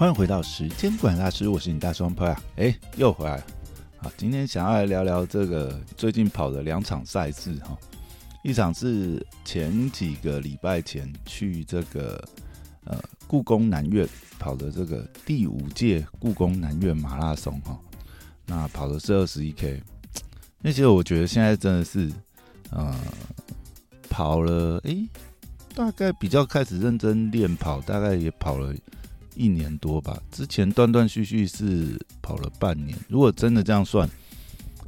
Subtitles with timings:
[0.00, 3.44] 欢迎回到时间管大师，我是你大双胞啊，哎，又回来了。
[3.98, 7.76] 好，今天想要来聊聊这个最近跑的两场赛事哈，
[8.42, 12.18] 一场是前几个礼拜前去这个
[12.86, 17.78] 呃故宫南苑跑的这个第五届故宫南苑马拉松哈，
[18.46, 19.82] 那跑的是二十一 K，
[20.62, 22.10] 那其实我觉得现在真的是
[22.70, 22.98] 呃
[24.08, 24.96] 跑了哎，
[25.74, 28.74] 大概比较开始认真练跑，大概也跑了。
[29.34, 32.96] 一年多吧，之前断断续续是跑了半年。
[33.08, 34.08] 如果真的这样算，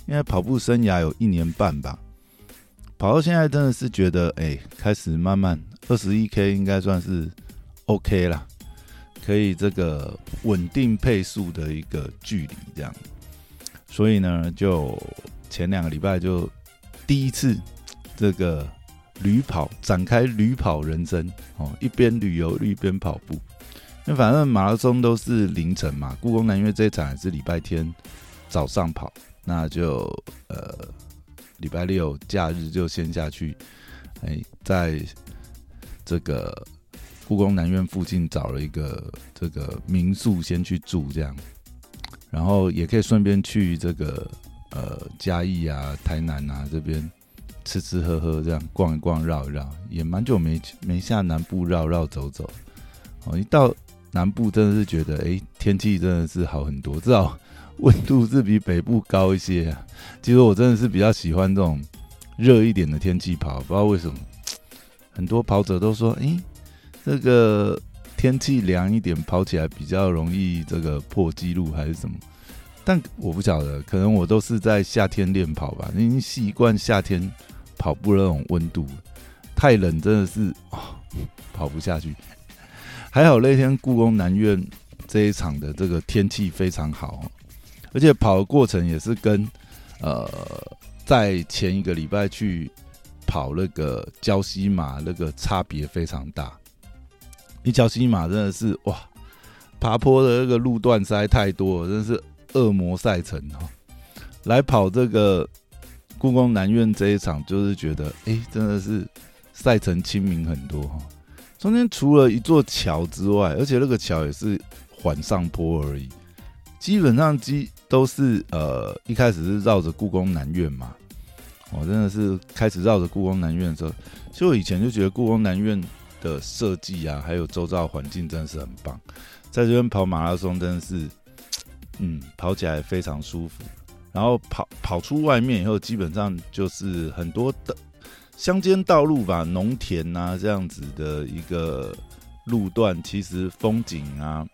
[0.07, 1.99] 应该跑步生涯有一年半吧。
[2.99, 7.29] 跑到现在真的是觉得，哎，开始慢慢二十一 K 应该算是
[7.87, 8.47] OK 了，
[9.25, 12.95] 可以这个稳定配速的一个距离这样。
[13.89, 14.97] 所以呢，就
[15.51, 16.49] 前两个礼拜就
[17.07, 17.59] 第一次
[18.17, 18.67] 这个
[19.21, 23.37] 旅跑展开旅跑人生哦，一边旅游一边跑步。
[24.05, 27.95] 那反正马拉松都是凌晨嘛，故宫南院这一场是礼拜天
[28.49, 29.13] 早上跑，
[29.45, 30.01] 那就
[30.49, 30.77] 呃
[31.59, 33.57] 礼拜六假日就先下去，
[34.23, 35.01] 哎，在
[36.05, 36.53] 这个
[37.29, 41.37] 故宫南院附近找了一个这个民宿先去住，这样，
[42.29, 44.29] 然后也可以顺便去这个
[44.71, 47.09] 呃嘉义啊、台南啊这边
[47.65, 52.51] 吃吃喝喝，这样逛一逛、绕一绕，也蛮久没没下南部绕绕走走，
[53.27, 53.73] 哦，一到。
[54.13, 57.37] 南部真的是觉得，哎，天气真的是好很多，至少
[57.79, 59.77] 温度是比北部高一些。
[60.21, 61.83] 其实我真的是比较喜欢这种
[62.37, 64.15] 热一点的天气跑，不知道为什么，
[65.13, 66.39] 很多跑者都说，哎，
[67.05, 67.81] 这个
[68.17, 72.15] 天气凉一点跑起来比较容易这个破纪录还是什么？
[72.85, 77.31] 但我不晓得，可能我都是在夏天练跑吧，已经习惯夏天
[77.79, 78.85] 跑步那种温度，
[79.55, 81.01] 太冷真的是啊，
[81.55, 82.15] 跑不下去。
[83.15, 84.67] 还好那天故宫南院
[85.07, 87.31] 这一场的这个天气非常好，
[87.93, 89.47] 而且跑的过程也是跟
[90.01, 90.27] 呃
[91.05, 92.71] 在前一个礼拜去
[93.27, 96.51] 跑那个礁溪马那个差别非常大。
[97.63, 98.99] 你礁溪马真的是哇，
[99.79, 102.19] 爬坡的那个路段实在太多，真是
[102.55, 103.59] 恶魔赛程哈。
[104.45, 105.47] 来跑这个
[106.17, 109.07] 故宫南院这一场，就是觉得哎，真的是
[109.53, 110.99] 赛程亲民很多哈。
[111.63, 116.09] 中间除了一座桥之外，而且那个桥也是缓上坡而已，
[116.81, 120.93] 基本上基都是呃一开始是绕着故宫南院嘛，
[121.71, 123.93] 我真的是开始绕着故宫南院的时候，
[124.33, 125.81] 其实我以前就觉得故宫南院
[126.21, 129.01] 的设计啊，还有周遭环境真的是很棒，
[129.53, 131.09] 在这边跑马拉松真的是，
[132.01, 133.63] 嗯，跑起来非常舒服，
[134.11, 137.77] 然后跑跑出外面以后，基本上就是很多的。
[138.43, 141.97] 乡间道路吧，农田啊，这样子的一个
[142.47, 144.45] 路段，其实风景啊，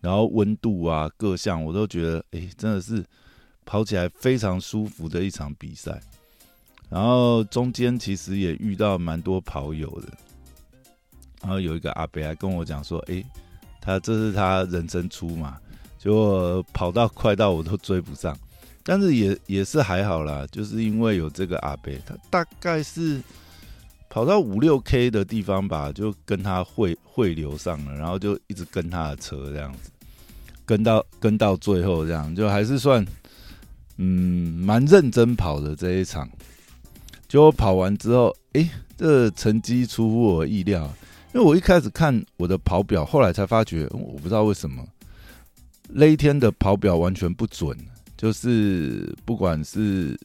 [0.00, 3.04] 然后温度啊，各项我都觉得，哎，真的是
[3.66, 6.00] 跑起来非常舒服的一场比赛。
[6.88, 10.08] 然后中间其实也遇到蛮多跑友的，
[11.42, 13.22] 然后有一个阿伯还跟我讲说，哎，
[13.78, 15.60] 他这是他人生初嘛，
[15.98, 18.34] 结果跑到快到我都追不上。
[18.86, 23.18] 但是也也是还好啦，就是因为有这个阿贝，他大概是
[24.10, 29.90] 跑到五六 K 的地方吧，就跟他汇汇流上了，然后就一直跟他的车这样子，
[30.66, 33.04] 跟到跟到最后这样，就还是算
[33.96, 36.28] 嗯蛮认真跑的这一场。
[37.26, 38.68] 结果跑完之后，哎，
[38.98, 40.84] 这成绩出乎我意料，
[41.34, 44.86] 因为我一开始看我的跑表，后来才发觉，我不知道为什么
[45.88, 47.76] 那一天的跑表完全不准。
[48.16, 50.18] 就是不管是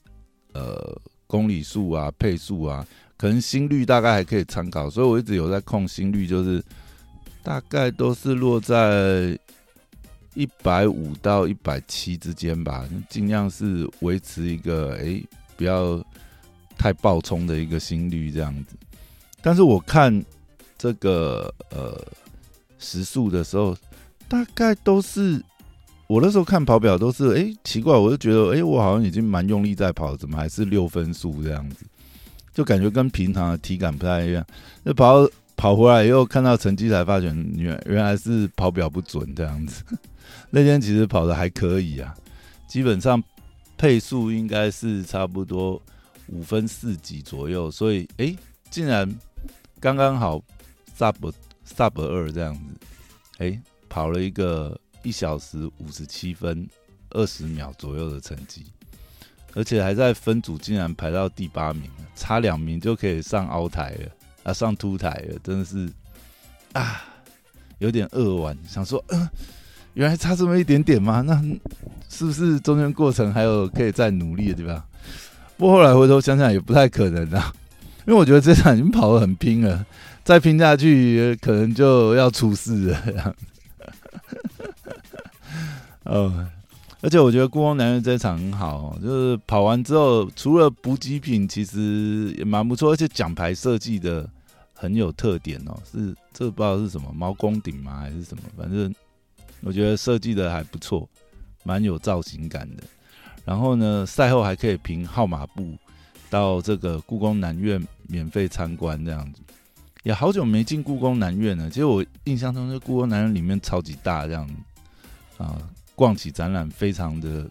[0.54, 2.86] 呃公里数啊、配速啊，
[3.18, 6.64] 可能心率大概还可以参考，所以我一直有在控心率，就是
[7.44, 9.38] 大概都是落在
[10.36, 15.22] 一百五到一百七之间吧，尽量是维持一个哎
[15.58, 16.04] 不要
[16.78, 18.76] 太暴冲的一个心率这样子。
[19.42, 20.24] 但是我看
[20.78, 22.00] 这个呃
[22.78, 23.76] 时速的时候，
[24.28, 25.44] 大概都是。
[26.10, 31.86] 我那时候看跑表都是，哎，奇怪，我就觉得，哎，我好像已经蛮用力在跑，怎么还是六分速这样子？
[32.52, 34.44] 就感觉跟平常的体感不太一样。
[34.82, 39.84] 那跑跑回来以后，看到成绩才发觉，原原来是跑表不准这样子。
[40.50, 42.12] 那天其实跑的还可以啊，
[42.68, 43.24] 基本上
[43.78, 45.80] 配速应该是差不多
[46.26, 48.36] 五分四几左右，所以，哎，
[48.72, 49.08] 竟然
[49.80, 50.42] 刚刚好
[50.98, 51.32] sub
[51.68, 52.62] sub 二这样子，
[53.38, 54.76] 哎，跑了一个。
[55.04, 56.68] 一小时五十七分
[57.12, 58.66] 二十秒左右的成绩，
[59.54, 64.12] 而且还在分组竟然排到第八名，差两名就可以上凹台了
[64.44, 65.90] 啊，上凸台了，真的是
[66.74, 67.04] 啊，
[67.80, 69.04] 有点扼腕，想说，
[69.94, 71.22] 原来差这么一点点吗？
[71.22, 71.42] 那
[72.10, 74.84] 是不是中间过程还有可以再努力的地方？
[75.58, 77.54] 不过后来回头想想也不太可能啊，
[78.06, 79.86] 因为我觉得这场已经跑得很拼了，
[80.24, 83.36] 再拼下去可能就要出事了。
[86.10, 86.50] 呃，
[87.02, 94.28] 而且我觉得故宫南院这场很好，就是跑完之后，除了补给品，其实也蛮不错，而且奖牌设计的
[94.74, 95.80] 很有特点哦。
[95.90, 98.42] 是这不知道是什么毛公鼎吗，还是什么？
[98.58, 98.92] 反正
[99.62, 101.08] 我觉得设计的还不错，
[101.64, 102.84] 蛮有造型感的。
[103.46, 105.76] 然后呢，赛后还可以凭号码布
[106.28, 109.42] 到这个故宫南院免费参观，这样子。
[110.02, 114.50] 也好久没进故宫南院了，其实我印象中，这故宫南院里面超级大，这样
[115.38, 115.56] 啊。
[116.00, 117.46] 逛起展览非常的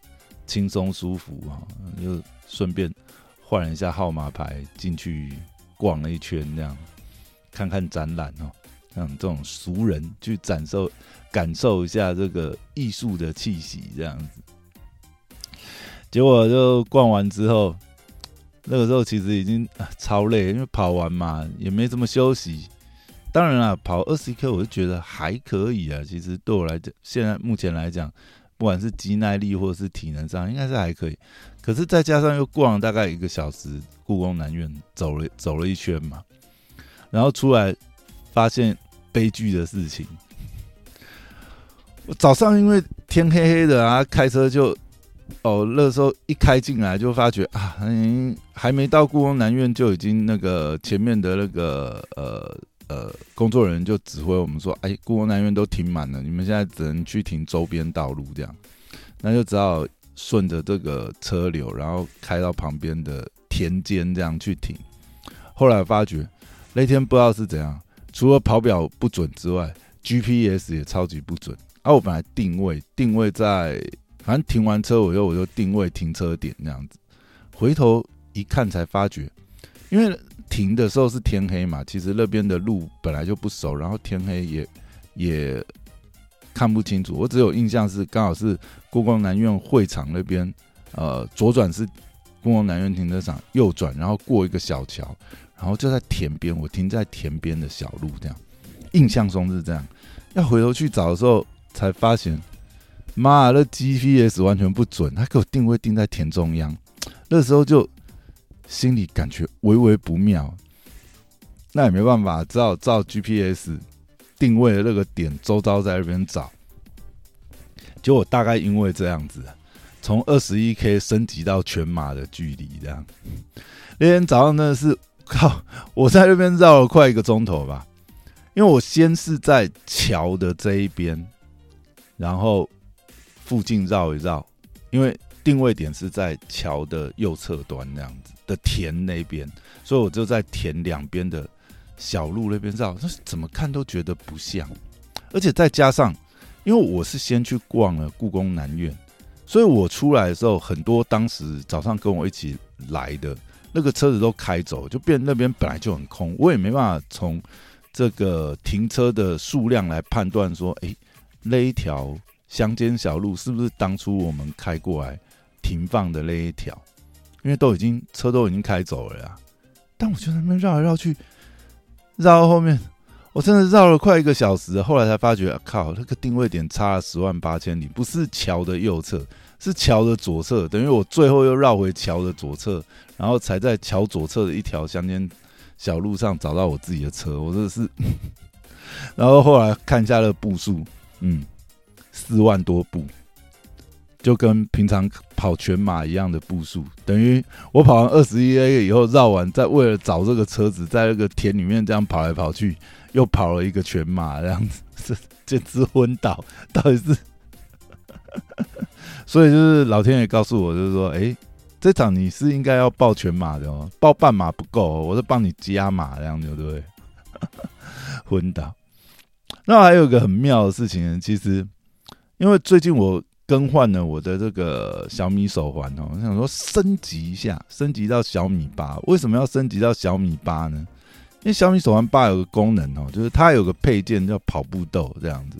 [0.47, 1.61] 轻松舒服啊，
[2.03, 2.91] 就顺便
[3.45, 5.35] 换了一下号码牌进去
[5.77, 6.75] 逛了一圈，这样
[7.53, 8.51] 看看展览哦，
[8.95, 10.91] 像这种俗人去感受
[11.31, 14.27] 感受一下这个艺术的气息，这样子。
[16.11, 17.77] 结果就逛完之后，
[18.65, 19.69] 那个时候其实已经
[19.99, 22.67] 超累，因为跑完嘛也没怎么休息。
[23.31, 26.03] 当然了，跑二十一 K 我就觉得还可以啊。
[26.03, 28.11] 其实对我来讲，现在目前来讲。
[28.59, 31.17] 不管是肌耐力或者是体能上，应该是还可以。
[31.63, 36.23] 可是再加上又逛了大概一个小时，故宫南院走了走了一圈嘛，
[37.09, 37.75] 然后出来
[38.33, 38.77] 发现
[39.13, 40.05] 悲剧的事情。
[42.19, 44.77] 早上因为天黑黑的啊，开车就
[45.43, 47.77] 哦那时候一开进来就发觉啊，
[48.53, 52.59] 还没到故宫南院就已经那个前面的那个呃。
[52.89, 58.57] 呃，工作人员就指挥我们说：“哎，故宫南院都停满了，你们现在只能去停周边道路，这样，
[59.21, 59.87] 那就只好
[60.17, 64.75] 顺着这个车流，然后开到旁边的田间这样去停。
[65.53, 66.27] 后来发觉
[66.73, 67.79] 那天不知道是怎样，
[68.11, 71.55] 除了跑表不准之外，GPS 也超级不准。
[71.83, 73.79] 啊，我本来定位定位在，
[74.25, 76.99] 反正停完车我就我就定位停车点这样子，
[77.55, 78.03] 回头
[78.33, 79.31] 一看才发觉，
[79.91, 80.19] 因为。”
[80.49, 84.67] 停的时候是天黑嘛，其实那边的路本来就不熟，然后天黑也
[85.15, 85.65] 也
[86.55, 87.15] 看不清楚。
[87.15, 88.59] 我只有印象是刚好是
[88.91, 90.53] 故宫南院会场那边，
[90.93, 91.87] 呃，左转是
[92.43, 95.17] 故宫南院停车场，右转然后过一个小桥，
[95.57, 98.37] 然后就在田边，我停在田边的小路这样。
[98.93, 99.87] 印象中是这样，
[100.35, 102.41] 要回头去找的时候才发现，
[103.15, 106.77] 妈，那 GPS 完全不准，他给我定位定在田中央，
[107.29, 107.89] 那时候就。
[108.69, 110.55] 心里感觉微微不妙，
[111.73, 113.71] 那也没办法，只好照 GPS
[114.39, 116.53] 定位的那个点，周遭在那边找。
[118.03, 119.43] 就我大概因为这样子，
[120.01, 123.05] 从二十一 K 升级到全马的距离，这样。
[123.99, 125.61] 那天早上真的是靠，
[125.95, 127.85] 我在那边绕了快一个钟头吧，
[128.55, 131.27] 因为我先是在桥的这一边，
[132.17, 132.69] 然后
[133.45, 134.47] 附近绕一绕，
[134.91, 138.33] 因为定位点是在桥的右侧端那样子。
[138.49, 139.49] 的田那边，
[139.85, 141.49] 所以我就在田两边的
[141.97, 144.69] 小路那边绕，那怎么看都觉得不像，
[145.33, 146.13] 而且再加上，
[146.65, 148.93] 因为我是先去逛了故宫南院，
[149.47, 152.57] 所以我出来的时候，很多当时早上跟我一起
[152.89, 153.37] 来的
[153.73, 157.41] 那个车子都开走，就变那边本来就很空，我也没办法从
[157.93, 160.97] 这个停车的数量来判断说，哎，
[161.43, 162.17] 那一条
[162.49, 165.19] 乡间小路是不是当初我们开过来
[165.63, 166.81] 停放的那一条？
[167.43, 169.37] 因为都已经车都已经开走了呀，
[169.97, 171.17] 但我就在那边绕来绕去，
[172.17, 172.79] 绕到后面，
[173.33, 174.83] 我真的绕了快一个小时。
[174.83, 179.25] 后来才发觉，靠，那个定位点差了十万八千里，不是桥的右侧，
[179.59, 180.69] 是桥的左侧。
[180.69, 182.83] 等于我最后又绕回桥的左侧，
[183.17, 185.29] 然后才在桥左侧的一条乡间
[185.77, 187.41] 小路上找到我自己的车。
[187.41, 187.89] 我真的是，
[189.15, 190.85] 然后后来看一下那步数，
[191.21, 191.45] 嗯，
[192.11, 193.05] 四万多步。
[194.21, 202.77] 就跟平常跑全马一样的步数，等于我跑完二十一 A 以后绕完，再为了找这个车子，在那个田里面这样跑来跑去，
[203.13, 206.45] 又跑了一个全马，这样子是简直昏倒。
[206.73, 207.17] 到底是，
[209.25, 211.37] 所以就是老天爷告诉我，就是说，哎，
[211.81, 216.83] 这场你是应该要报全马的哦，报半马不够，我是帮你加码这样子，对不对？
[218.25, 218.75] 昏倒。
[219.65, 221.65] 那还有一个很妙的事情，其实
[222.39, 223.23] 因为最近我。
[223.49, 228.99] 更换了我的这个小米手环哦，我想说升级一下，升级到小米八。
[229.05, 230.87] 为什么要升级到小米八呢？
[231.45, 235.57] 因为小米手环八有个功能哦，就是它有个配件叫跑步豆，这样子，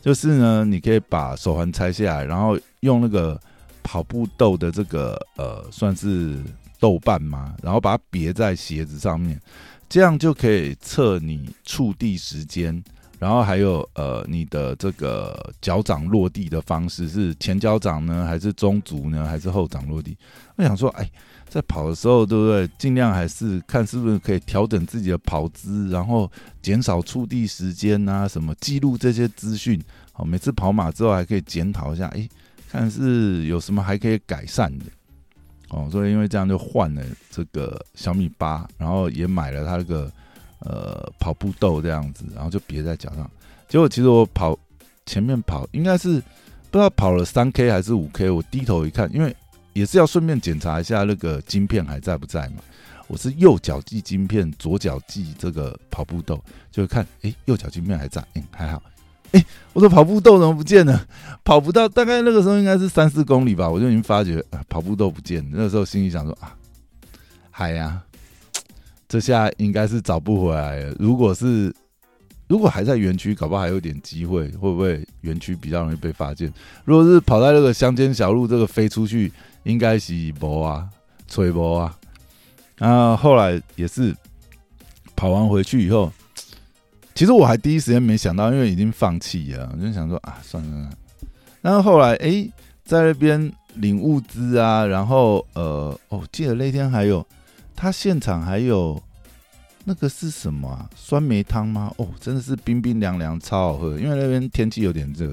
[0.00, 3.40] 就是呢，你可以把手环拆下来，然后用那个
[3.82, 6.38] 跑步豆的这个呃，算是
[6.78, 9.40] 豆瓣嘛，然后把它别在鞋子上面，
[9.88, 12.80] 这样就可以测你触地时间。
[13.22, 20.18] 然后还有呃你的这个脚掌落地的方式是前脚掌呢，还是中足呢，还是后掌落地？
[20.56, 21.08] 我想说，哎，
[21.48, 22.68] 在跑的时候，对不对？
[22.78, 26.28] 尽量还是看是不是可以调整自己的跑姿，然后
[26.60, 29.80] 减少触地时间啊，什么记录这些资讯。
[30.12, 32.28] 好，每次跑马之后还可以检讨一下，哎，
[32.68, 34.86] 看是有什么还可以改善的。
[35.68, 37.00] 哦，所以因为这样就换了
[37.30, 40.10] 这个小米八，然后也买了它那个。
[40.64, 43.30] 呃，跑步豆这样子，然后就别在脚上。
[43.68, 44.56] 结果其实我跑
[45.06, 46.20] 前面跑，应该是
[46.70, 48.30] 不知道跑了三 K 还是五 K。
[48.30, 49.34] 我低头一看，因为
[49.72, 52.56] 也是要顺便检查一下那个晶片还在不在嘛。
[53.08, 58.82] 我是右脚系晶片，左脚系这个跑步豆，就看，哎，右脚晶片还在，嗯，还好。
[59.32, 61.06] 哎，我的跑步豆怎么不见了？
[61.44, 65.50] 跑不到，大概那个时候应该是三四公里吧，我就已经发觉跑步豆不见了。
[65.52, 66.54] 那时候心里想说啊，
[67.50, 68.00] 嗨呀。
[69.12, 70.96] 这下应该是找不回来了。
[70.98, 71.70] 如果是，
[72.48, 74.48] 如果还在园区，搞不好还有点机会。
[74.52, 76.50] 会不会园区比较容易被发现？
[76.86, 79.30] 如果是跑在那个乡间小路，这个飞出去，
[79.64, 80.88] 应该是波啊，
[81.28, 81.94] 吹波啊。
[82.78, 84.16] 然后后来也是
[85.14, 86.10] 跑完回去以后，
[87.14, 90.90] 其实我还第一时间没想到，因为已经放弃了，我就想说啊，算了。
[91.60, 92.48] 然后后来哎，
[92.82, 97.22] 在那边领物资啊，然后呃，哦，记得那天还有。
[97.74, 99.02] 他现场还有
[99.84, 100.88] 那个是什么啊？
[100.94, 101.92] 酸梅汤吗？
[101.98, 103.98] 哦，真的是冰冰凉凉，超好喝。
[103.98, 105.26] 因为那边天气有点热，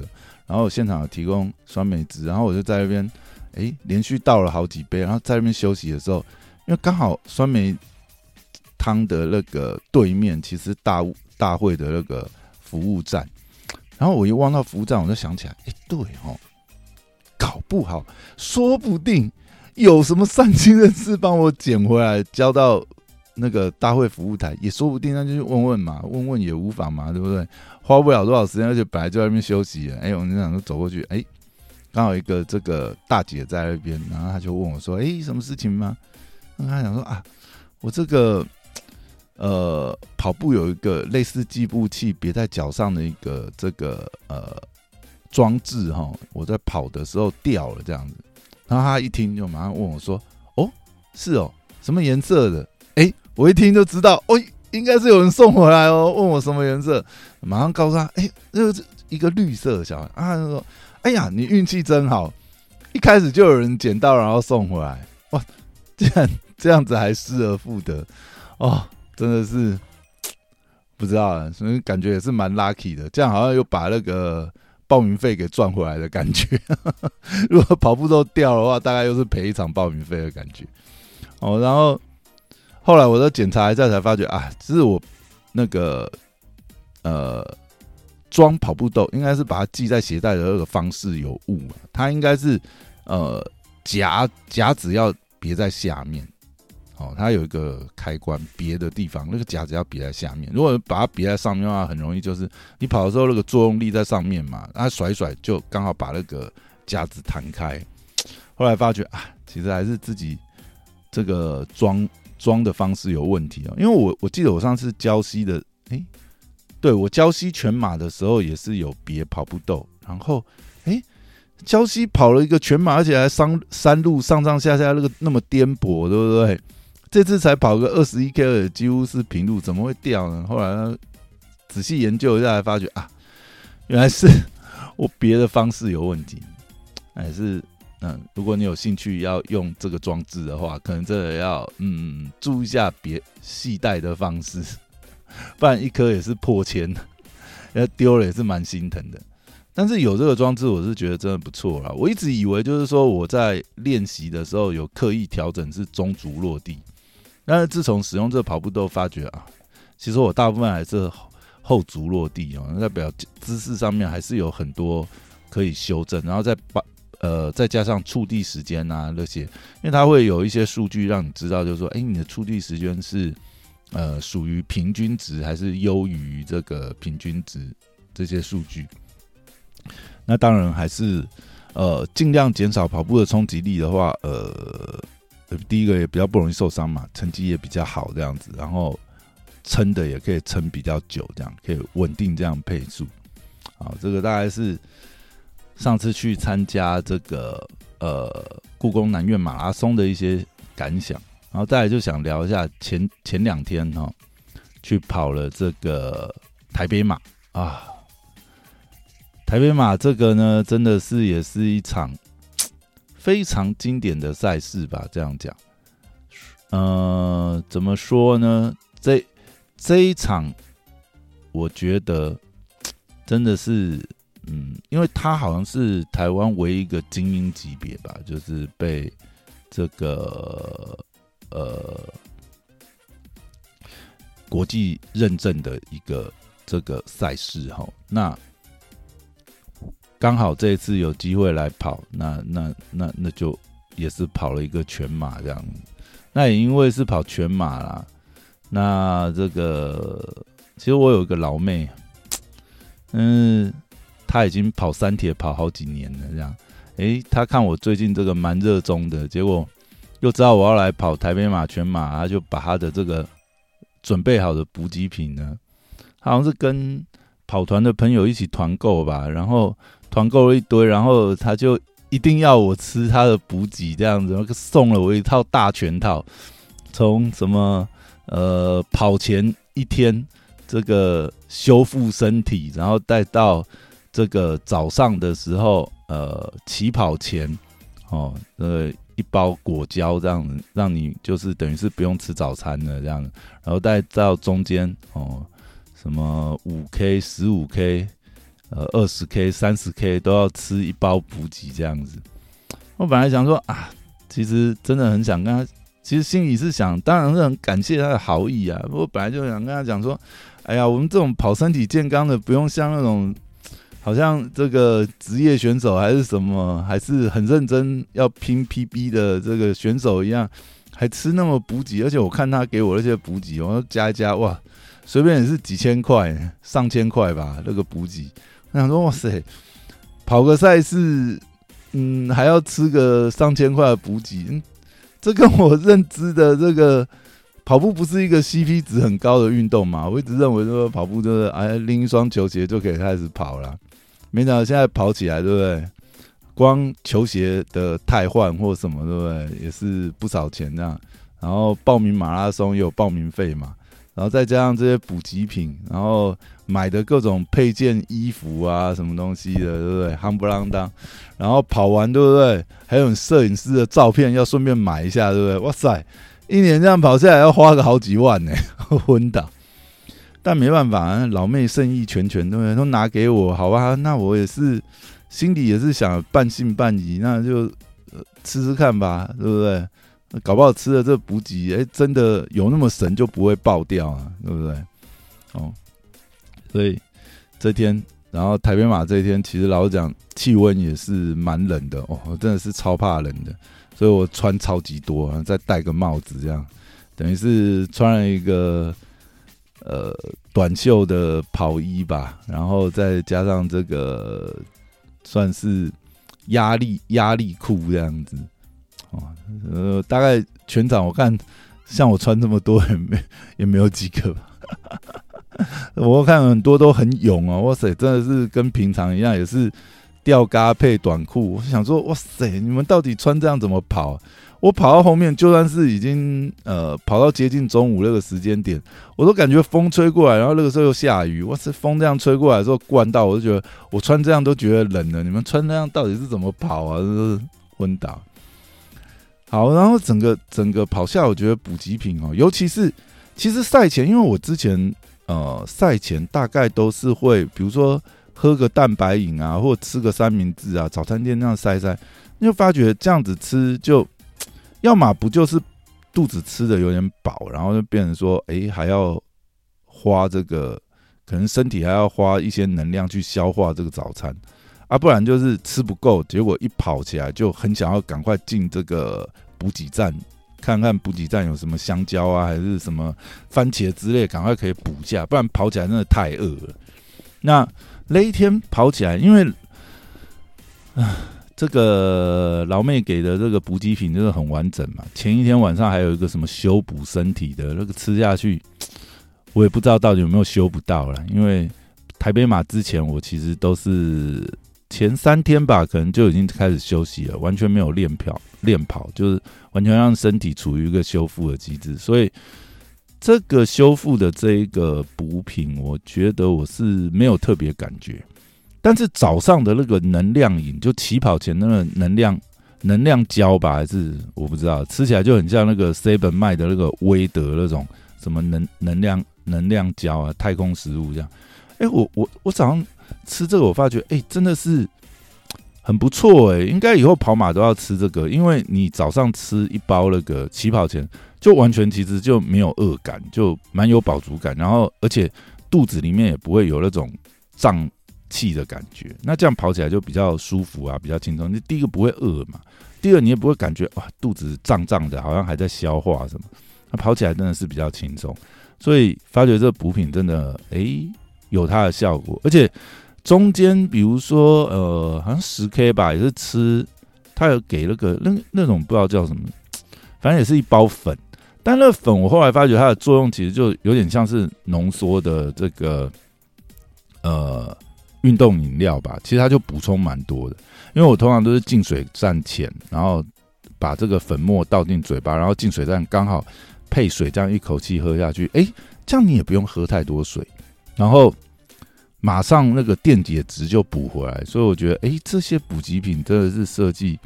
[0.48, 3.12] 然后现场有提供酸梅汁，然后我就在那边，
[3.54, 5.02] 哎，连续倒了好几杯。
[5.02, 6.26] 然后在那边休息的时候，
[6.66, 7.76] 因为刚好酸梅
[8.78, 11.06] 汤的那个对面其实大
[11.38, 12.28] 大会的那个
[12.60, 13.30] 服务站，
[14.00, 16.36] 然后我一望到服务站，我就想起来，哎，对哦，
[17.38, 18.04] 搞不好，
[18.36, 19.32] 说不定。
[19.80, 22.86] 有什么善心人士帮我捡回来交到
[23.34, 27.48] 那个大会服务台，也说不定，那就去问问嘛，问问也无妨嘛，对不对？
[27.82, 29.90] 花不了多少时间，而且本来就在那边休息。
[30.02, 31.24] 哎，我就想说走过去，哎，
[31.94, 35.96] 刚好一个这个大姐在那边，然后他就问我说：“哎，什么事情吗？”
[36.60, 37.24] 他想说啊，
[37.80, 38.46] 我这个
[39.38, 44.62] 呃跑步有一个类似计步器别在脚上的一个这个呃
[45.32, 48.16] 装置哈，我在跑的时候掉了这样子。
[48.70, 50.22] 然后他一听就马上问我说
[50.54, 50.72] ：“哦，
[51.16, 56.14] 是哦，什么颜色的？”哎，我一听就知道，哦，应该是有人送回来哦。
[56.16, 57.04] 问我什么颜色，
[57.40, 60.64] 马上告诉他：“哎，那是一个绿色的小孩。”啊，他说
[61.02, 62.32] ：“哎呀，你运气真好，
[62.94, 65.04] 一开始就有人捡到，然后送回来。
[65.32, 65.44] 哇，
[65.98, 68.06] 竟然这样子还失而复得
[68.60, 69.76] 哦，真的是
[70.96, 73.10] 不知道，所以感觉也是蛮 lucky 的。
[73.10, 74.48] 这样好像又把那个。”
[74.90, 76.60] 报名费给赚回来的感觉，
[77.48, 80.66] 如果跑步都掉的话，大概又是赔一场报名费的感觉。
[81.40, 82.02] 哦，然后
[82.82, 85.00] 后来我在检查一下，才发觉啊，这是我
[85.52, 86.12] 那个
[87.04, 87.46] 呃
[88.32, 91.62] 装跑步豆，应该是把它系在鞋带的那个方式有误，
[91.94, 92.60] 它应该是
[93.04, 93.46] 呃
[93.84, 96.28] 夹夹子要别在下面。
[97.00, 100.52] 哦，它有一个开关，别的地方那个夹子要别在下面。
[100.54, 106.52] 如果把它别在上面的话，很容易就是你跑的时候那个作用力在上面嘛，它甩甩就刚好把那个
[106.86, 107.82] 夹子弹开。
[108.56, 110.38] 后来发觉啊，其实还是自己
[111.10, 113.74] 这个装装的方式有问题哦。
[113.78, 116.06] 因为我我记得我上次胶西的，哎，
[116.82, 120.46] 对我胶西全马的时候也是有别跑步豆，然后
[120.84, 121.02] 哎，
[121.64, 126.60] 胶西跑了一个全马，而且还上山路上上下下那个那么颠簸，对不对？
[127.12, 130.46] 这次才跑个二十一 K，二几乎是平路，怎么会掉呢？
[130.48, 130.98] 后来
[131.68, 133.10] 仔细研究一下，才发觉啊，
[133.88, 134.28] 原来是
[134.96, 136.38] 我别的方式有问题。
[137.16, 137.62] 还是
[138.02, 144.64] 嗯，如果你有兴趣要用这个装置的话，可能真的要嗯注意一下别系带的方式，
[145.58, 146.94] 不然一颗也是破千，
[147.74, 149.20] 要丢了也是蛮心疼的。
[149.74, 151.92] 但是有这个装置，我是觉得真的不错啦。
[151.92, 156.78] 我一直以为就是说我在练习的时候有刻意调整是中足落地。
[157.50, 159.44] 但是自从使用这个跑步豆，发觉啊，
[159.98, 161.12] 其实我大部分还是
[161.64, 165.08] 后足落地哦，代表姿势上面还是有很多
[165.50, 166.80] 可以修正，然后再把
[167.22, 169.50] 呃再加上触地时间啊那些，因
[169.86, 173.34] 为它会有一些数据让你知道，就是说，哎，你的触地时间是
[173.94, 177.68] 呃属于平均值还是优于这个平均值
[178.14, 178.88] 这些数据。
[180.24, 181.28] 那当然还是
[181.74, 185.04] 呃尽量减少跑步的冲击力的话，呃。
[185.68, 189.00] 第一个也比较不容易受伤嘛，成绩也比较好这样子，然后
[189.64, 193.06] 撑的也可以撑比较久，这样可以稳定这样配速。
[193.78, 194.78] 好，这个大概是
[195.76, 197.68] 上次去参加这个
[198.00, 204.12] 呃故宫南苑马拉松的一些感想，然后再来就想聊一下前前两天哈
[204.84, 206.34] 去跑了这个
[206.74, 207.18] 台北马，
[207.54, 207.84] 啊，
[209.46, 212.14] 台北马这个呢，真的是也是一场
[213.20, 215.06] 非常经典的赛事吧？
[215.12, 215.56] 这样讲，
[216.72, 218.74] 呃，怎么说呢？
[219.02, 219.24] 这
[219.76, 220.52] 这一场，
[221.52, 222.36] 我觉得
[223.26, 224.00] 真的是，
[224.48, 229.12] 嗯，因为他好像是台湾唯一一个精英级别吧，就是被
[229.70, 230.98] 这个
[231.52, 232.02] 呃
[234.48, 236.32] 国际认证的一个
[236.66, 237.88] 这个赛事哈。
[238.08, 238.38] 那
[240.20, 243.58] 刚好这一次有机会来跑，那那那那就
[243.96, 245.66] 也是跑了一个全马这样。
[246.34, 248.06] 那也因为是跑全马啦。
[248.70, 250.46] 那这个
[250.76, 251.90] 其实我有一个老妹，
[253.14, 253.74] 嗯，
[254.28, 256.56] 她已经跑三铁跑好几年了，这样，
[256.98, 259.68] 诶，她看我最近这个蛮热衷的，结果
[260.20, 263.26] 又知道我要来跑台北马全马，她就把她的这个
[264.04, 265.58] 准备好的补给品呢，
[266.20, 267.04] 好像是跟
[267.48, 269.76] 跑团的朋友一起团购吧，然后
[270.10, 276.26] 团购了一堆，然后他就一定要我吃他的补给，这样子，然后送了我一套大全套，
[276.92, 277.88] 从什么。
[278.32, 280.24] 呃，跑前一天
[280.68, 283.66] 这个修复身体，然后带到
[284.12, 287.58] 这个早上的时候，呃，起跑前
[288.12, 293.20] 哦，呃，一包果胶这样子，让你就是等于是不用吃早餐的这样，
[293.64, 295.44] 然后再到中间哦，
[296.00, 298.08] 什么五 K、十五 K、
[298.70, 302.18] 呃二十 K、三十 K 都要吃一包补给这样子。
[302.98, 303.90] 我本来想说啊，
[304.28, 305.72] 其实真的很想跟他。
[306.02, 308.84] 其实心里是想，当然是很感谢他的好意啊。
[308.90, 310.20] 我本来就想跟他讲说，
[310.64, 313.36] 哎呀，我们这种跑身体健康的，不用像那种
[314.02, 320.50] 好像这个职业选手还是什么，还是很认真要拼 PB 的这个选手一样，
[320.96, 322.02] 还吃那么补给。
[322.02, 324.60] 而且我看他给我那些补给，我要加一加，哇，
[325.10, 327.58] 随便也是几千块、上千块吧。
[327.66, 328.30] 那个补给，
[328.72, 329.44] 我想说，哇塞，
[330.24, 331.40] 跑个赛事，
[331.94, 334.62] 嗯，还要吃个上千块的补给。
[335.20, 337.08] 这跟我认知的这个
[337.66, 340.08] 跑步不是一个 CP 值很高的运动嘛？
[340.08, 343.76] 我一直认为说跑步就是哎拎一双球鞋就可以开始跑了，
[344.30, 345.84] 没想到现在跑起来，对不对？
[346.54, 349.66] 光球鞋的汰换或什么，对不对？
[349.66, 351.02] 也是不少钱这样。
[351.40, 353.74] 然后报名马拉松也有报名费嘛，
[354.20, 356.36] 然后再加上这些补给品，然后。
[356.72, 360.16] 买的各种配件、衣服啊，什么东西的，对不对？
[360.16, 360.88] 夯不啷当，
[361.36, 362.64] 然后跑完，对不对？
[362.86, 365.58] 还有摄影师的照片要顺便买一下，对不对？
[365.58, 366.06] 哇塞，
[366.48, 368.54] 一年这样跑下来要花个好几万呢，
[369.04, 369.50] 昏倒。
[370.44, 372.76] 但没办法，老妹盛意全全，对不对？
[372.76, 373.96] 都拿给我，好吧？
[373.96, 374.80] 那我也是
[375.28, 377.66] 心里也是想半信半疑，那就
[378.44, 379.88] 吃吃看吧，对不对？
[380.44, 384.84] 搞不好吃了这补给，哎，真的有那么神就不会爆掉啊，对不对？
[385.54, 385.74] 哦。
[386.72, 387.00] 所以
[387.58, 393.56] 这天，然后台北马这一天，其实老实讲，气温也是蛮冷的哦，真的是超怕冷的，
[393.96, 396.64] 所以我穿超级多，再戴个帽子，这样
[397.16, 398.94] 等于是穿了一个
[399.80, 400.16] 呃
[400.54, 404.56] 短袖的跑衣吧，然后再加上这个
[405.24, 405.92] 算是
[406.50, 408.38] 压力压力裤这样子
[409.12, 409.24] 哦，
[409.72, 411.36] 呃，大概全场我看
[411.86, 413.24] 像我穿这么多也没
[413.58, 414.42] 也没有几个吧。
[415.96, 419.70] 我看很多都很勇啊，哇塞，真的是跟平常一样，也是
[420.24, 421.56] 吊嘎配短裤。
[421.56, 424.18] 我想说，哇塞，你们到底穿这样怎么跑？
[424.62, 428.82] 我跑到后面，就算是已经呃跑到接近中午那个时间点，
[429.16, 435.24] 我都感觉风吹过来，然后那个时候又下雨，哇塞，风这样吹过来的时候灌到，我就觉得我穿这样都觉得冷了。
[435.24, 437.00] 你们穿那样到底是怎么跑啊？
[437.00, 437.40] 是
[437.78, 438.22] 昏倒。
[439.50, 442.94] 好，然后整个整个跑下，我觉得补给品哦，尤其是
[443.36, 444.94] 其实赛前，因为我之前。
[445.30, 448.02] 呃，赛前大概都是会，比如说
[448.34, 451.96] 喝个蛋白饮啊，或吃个三明治啊，早餐店那样塞塞，
[452.42, 454.04] 就发觉这样子吃就，
[454.82, 455.62] 要么不就是
[456.12, 459.22] 肚子吃的有点饱，然后就变成说，哎，还要
[459.86, 460.82] 花这个，
[461.28, 464.36] 可能身体还要花一些能量去消化这个早餐，
[464.90, 470.14] 啊，不然就是吃不够，结果一跑起来就很想要赶快进这个补给站。
[470.62, 473.16] 看看补给站有什么香蕉啊，还是什么
[473.50, 476.76] 番茄之类，赶快可以补下，不然跑起来真的太饿了。
[477.40, 477.66] 那
[478.08, 479.46] 那一天跑起来，因为
[480.96, 481.16] 啊，
[481.56, 485.06] 这个老妹给的这个补给品真的很完整嘛。
[485.16, 488.62] 前一天晚上还有一个什么修补身体的那个吃下去，
[489.54, 491.26] 我也不知道到底有没有修补到了。
[491.30, 491.72] 因为
[492.20, 494.46] 台北马之前我其实都是
[494.90, 499.42] 前三天吧，可能就已经开始休息了，完全没有练跑练跑，就是。
[499.74, 502.32] 完全让身体处于一个修复的机制，所以
[503.20, 508.20] 这个修复的这一个补品，我觉得我是没有特别感觉。
[508.82, 512.42] 但是早上的那个能量饮，就起跑前那个能量
[512.82, 517.88] 能量胶吧，还是我不知道，吃起来就很像那个 seven 卖的那个威德那种
[518.20, 521.30] 什么能能量能量胶啊，太空食物这样。
[521.78, 522.84] 哎，我我我早上
[523.26, 524.88] 吃这个，我发觉哎，真的是
[525.82, 531.08] 很不错哎，应该以后跑马都要吃这个，因为你早上吃一包那个起跑前，
[531.40, 535.32] 就完全其实就没有饿感，就蛮有饱足感，然后而且
[535.70, 537.12] 肚子里面也不会有那种
[537.56, 537.90] 胀。
[538.32, 541.52] 气的感觉，那这样跑起来就比较舒服啊，比较轻松。
[541.52, 542.62] 你第一个不会饿嘛，
[543.02, 546.46] 第二你也不会感觉哇肚子胀胀的，好像还在消化什么。
[546.92, 548.38] 那跑起来真的是比较轻松，
[548.80, 551.12] 所以发觉这个补品真的诶
[551.50, 552.72] 有它的效果，而且
[553.24, 556.86] 中间比如说呃好像十 K 吧，也是吃
[557.36, 559.42] 它有给那个那那种不知道叫什么，
[560.22, 561.18] 反正也是一包粉，
[561.62, 566.12] 但那粉我后来发觉它的作用其实就有点像是浓缩的这个
[567.22, 567.78] 呃。
[568.24, 570.56] 运动饮料吧，其实它就补充蛮多的，
[570.94, 573.24] 因为我通常都是进水站前，然后
[573.78, 576.46] 把这个粉末倒进嘴巴，然后进水站刚好
[576.90, 578.68] 配水，这样一口气喝下去，哎，
[579.06, 580.46] 这样你也不用喝太多水，
[581.00, 581.34] 然后
[582.20, 587.18] 马上那个电解质就补回来，所以我觉得，哎，这些补给品真的是设计，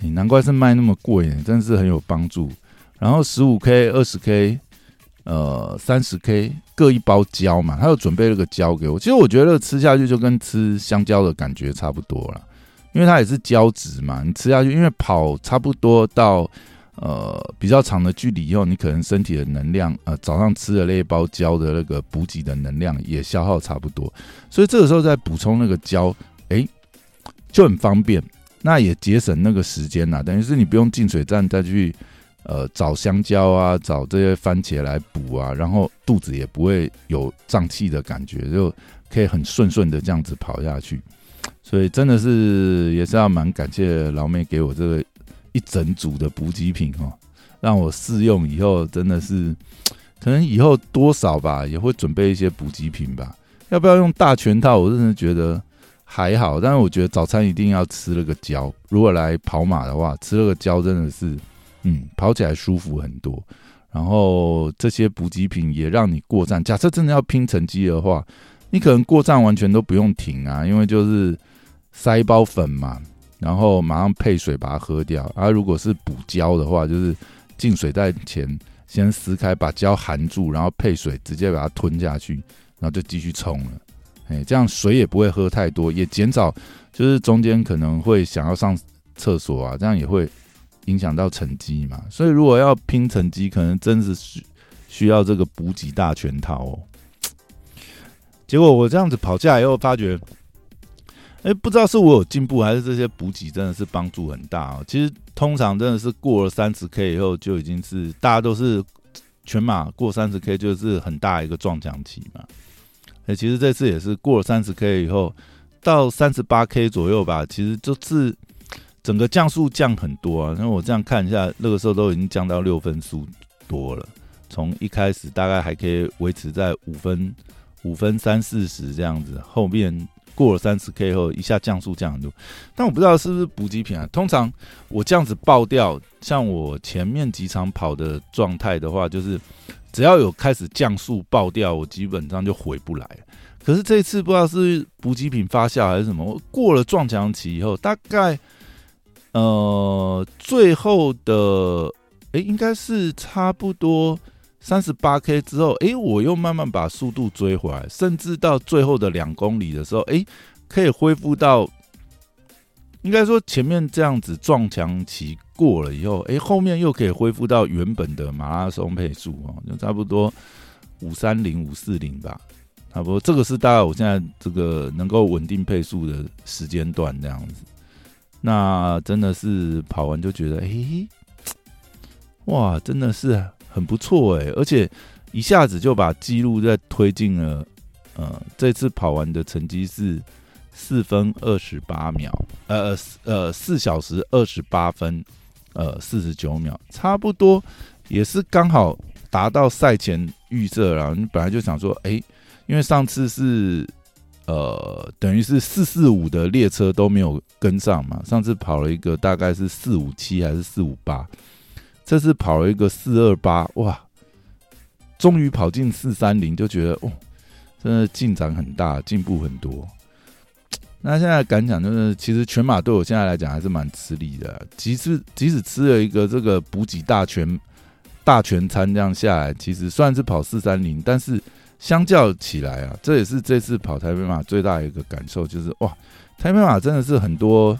[0.00, 2.50] 难怪是卖那么贵，真的是很有帮助。
[2.98, 4.60] 然后十五 K、二十 K。
[5.24, 8.98] 呃，三十 K 各一包胶嘛，他又准备了个胶给我。
[8.98, 12.40] 其实我觉得吃下去就跟吃香蕉的感觉差不多了，
[12.94, 14.22] 因为它也是胶质嘛。
[14.24, 16.50] 你吃下去，因为跑差不多到
[17.00, 24.12] 呃比较长的距离以后，你可能身体的能量，呃早上吃的那一包胶的那个补给的能量也消耗差不多，
[24.48, 26.14] 所以这个时候再补充那个胶，
[26.48, 26.66] 哎
[27.50, 28.22] 就很方便，
[28.62, 31.94] 那也节省那个时间呐，等于是你不用进水站再去。
[32.44, 38.74] 呃，找香蕉啊，找这些番茄来补啊，然后肚子也不会有胀气的感觉，就
[39.10, 40.98] 可以很顺顺的这样子跑下去。
[41.62, 45.04] 所以真的是也是要蛮感谢老妹给我这个
[45.52, 47.12] 一整组的补给品哦，
[47.60, 49.54] 让我试用以后真的是，
[50.20, 53.34] 可能以后多少吧也会准备一些补给品吧。
[53.68, 54.78] 要不要用大全套？
[54.78, 55.62] 我真的觉得
[56.04, 58.72] 还好，但是我觉得早餐一定要吃了个胶。
[58.88, 61.36] 如果来跑马的话，吃了个胶真的是。
[61.82, 63.42] 嗯，跑起来舒服很多，
[63.90, 66.62] 然后这些补给品也让你过站。
[66.62, 68.22] 假设真的要拼成绩的话，
[68.68, 71.34] 你可能过站完全都不用停啊，因为就是
[71.90, 73.00] 塞包粉嘛，
[73.40, 75.28] 然后马上配水把它喝掉。
[75.34, 77.16] 而如果是补胶的话，就是
[77.58, 82.34] 进水袋前先撕开，把胶含住，然后配水直接把它吞下去，
[82.78, 83.70] 然后就继续冲了。
[84.28, 86.54] 哎，这样水也不会喝太多，也减少
[86.92, 88.78] 就是中间可能会想要上
[89.16, 90.28] 厕所啊，这样也会。
[90.86, 94.44] 影响到成绩嘛，所以如果要拼成绩，可能真是需
[94.88, 96.80] 需要这个补给大全套哦。
[98.46, 100.18] 结果我这样子跑下来以后，发觉，
[101.42, 104.84] 哎，不知道是我有进步，还是这些补给真的是帮助很大哦。
[104.86, 108.82] 其实通常真的是过了三十 K 以后，就已经是大家都是
[109.44, 112.44] 全马过三十 K 就是很大一个撞墙期嘛。
[113.26, 115.34] 哎，其实这次也是过了三十 K 以后，
[115.82, 118.34] 到三十八 K 左右吧，其实就是。
[119.02, 123.26] 整个降速降很多啊，因为我这样看一下，那个时候都已经降到六分速
[123.66, 124.06] 多了。
[124.50, 127.34] 从一开始大概还可以维持在五分、
[127.82, 130.06] 五分三四十这样子，后面
[130.40, 132.32] 过了三十 K 后，一下降速降很多。
[132.74, 134.08] 但我不知道是不是补给品啊。
[134.10, 134.50] 通常
[134.88, 139.38] 我这样子爆掉，像我前面几场跑的状态的话，就是
[139.92, 143.06] 只要有开始降速爆掉，我基本上就回不来。
[143.62, 148.38] 可是这次不知道是补给品发酵还是什么，我过了撞墙期以后，大概。
[149.32, 151.88] 呃，最后的
[152.32, 154.18] 哎，应该是差不多
[154.60, 160.24] 三十八 K 之后，哎，我又慢慢把速度追回来，甚至到最后的两公里的时候，哎，
[160.68, 161.68] 可以恢复到，
[163.02, 170.32] 应该说前面这样子撞墙期过了以后，哎，后面又可以恢复到原本的马拉松配速哦，就差不多
[171.00, 172.38] 五三零五四零吧，
[172.92, 177.64] 差不多这个是大概我现在这个能够稳定配速的时间段这样子。
[178.42, 181.08] 那真的是跑完就觉得，哎，
[182.44, 184.90] 哇，真的是很不错哎，而且
[185.32, 187.64] 一下子就把记录在推进了。
[188.16, 190.20] 呃，这次跑完的成绩是
[190.72, 192.30] 四分二十八秒，
[192.66, 195.24] 呃呃，四小时二十八分，
[195.72, 197.62] 呃，四十九秒，差不多
[198.08, 198.98] 也是刚好
[199.30, 201.14] 达到赛前预测了。
[201.14, 202.22] 你本来就想说，哎，
[202.66, 203.86] 因为上次是。
[204.46, 208.20] 呃，等于是四四五的列车都没有跟上嘛。
[208.24, 211.24] 上次跑了一个大概是四五七还是四五八，
[212.10, 213.96] 这次跑了一个四二八，哇，
[215.16, 217.12] 终于跑进四三零，就觉得哦，
[217.80, 219.86] 真的进展很大，进步很多。
[221.00, 224.60] 那现在感想就是，其实全马对我现在来讲还是蛮吃力的。
[224.76, 227.60] 即使即使吃了一个这个补给大全
[228.24, 231.40] 大全餐这样下来，其实算是跑四三零，但是
[231.78, 235.96] 相较起来啊，这也是这次跑台北马最大的一个感受，就是哇，
[236.36, 237.78] 台北马真的是很多，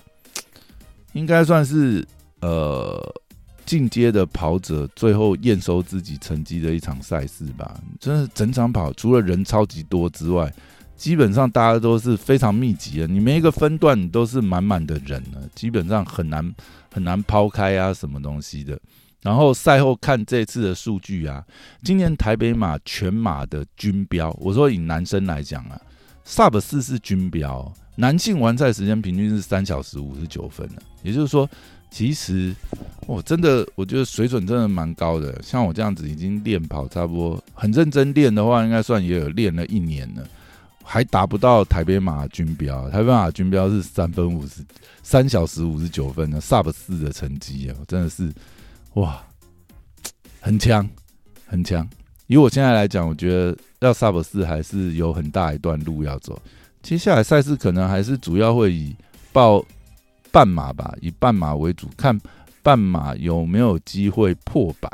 [1.14, 2.06] 应该算是
[2.42, 2.96] 呃
[3.70, 7.80] 进阶的跑者最后验收自己成绩的一场赛事吧。
[8.00, 10.52] 真的整场跑，除了人超级多之外。
[10.96, 16.54] 基本上大家都是非常密集的，你每一个分段都是满满的人呢，基本上很难
[16.92, 18.76] 很难抛开啊什么东西的。
[19.22, 21.42] 然后赛后看这次的数据啊，
[21.85, 25.80] 今年台北马全马的均标，我说以男生来讲啊
[26.26, 31.48] ，Sub 四是均标，男性完赛时间平均是三小时五十九分的，也就是说，
[31.90, 32.55] 其实
[33.07, 35.42] 我真的我觉得水准真的蛮高的。
[35.42, 40.26] 像我这样子已经练跑差不多很认真练的话，应该算也有练了一年了。
[40.83, 44.64] 还达不到台北马军标，台北马军标是三分五十
[45.05, 48.33] 三小时五十九分的 Sub 四的成绩啊，真的是
[48.94, 49.22] 哇，
[50.40, 50.88] 很强
[51.46, 51.88] 很强。
[52.26, 56.40] 以我现在来讲，我觉得要 Sub 四还是有很大一段路要走。
[56.83, 58.96] 接下来赛事可能还是主要会以
[59.33, 59.64] 报
[60.32, 62.18] 半马吧，以半马为主，看
[62.62, 64.90] 半马有没有机会破百。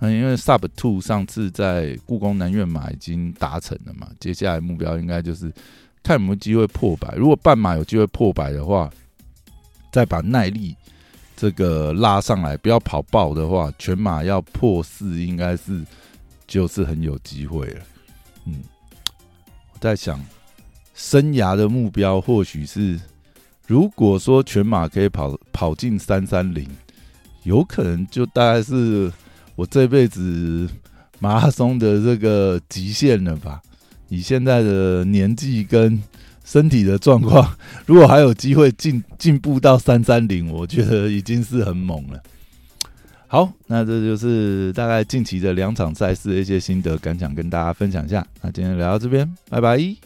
[0.00, 5.52] 嗯，因为 Sub Two 上次在故宫南苑马已经达成了嘛，接下来目标应该就是
[6.02, 7.14] 看有没有机会破百。
[7.14, 8.90] 如果半马有机会破百的话，
[9.92, 10.74] 再把耐力
[11.36, 15.84] 这个拉上来，不要跑爆的话，全马要破四，应该是
[16.48, 17.80] 就是很有机会了。
[18.46, 18.60] 嗯，
[19.72, 20.20] 我在想，
[20.94, 23.00] 生涯的目标或许是，
[23.72, 26.68] 如果说全马可以跑跑进三三零，
[27.44, 29.10] 有可能就大概是。
[29.54, 30.68] 我这辈子
[31.18, 33.62] 马拉松的这个极限了吧？
[34.08, 36.02] 以现在的年纪跟
[36.44, 37.54] 身体的状况，
[37.86, 42.20] 如果还有机会进进步到三三零，我觉得已经是很猛了。
[43.26, 48.26] 好，那这就是大概近期的两场赛事的一些心得感想，跟大家分享一下。
[48.40, 49.96] 那今天聊到这边，拜拜。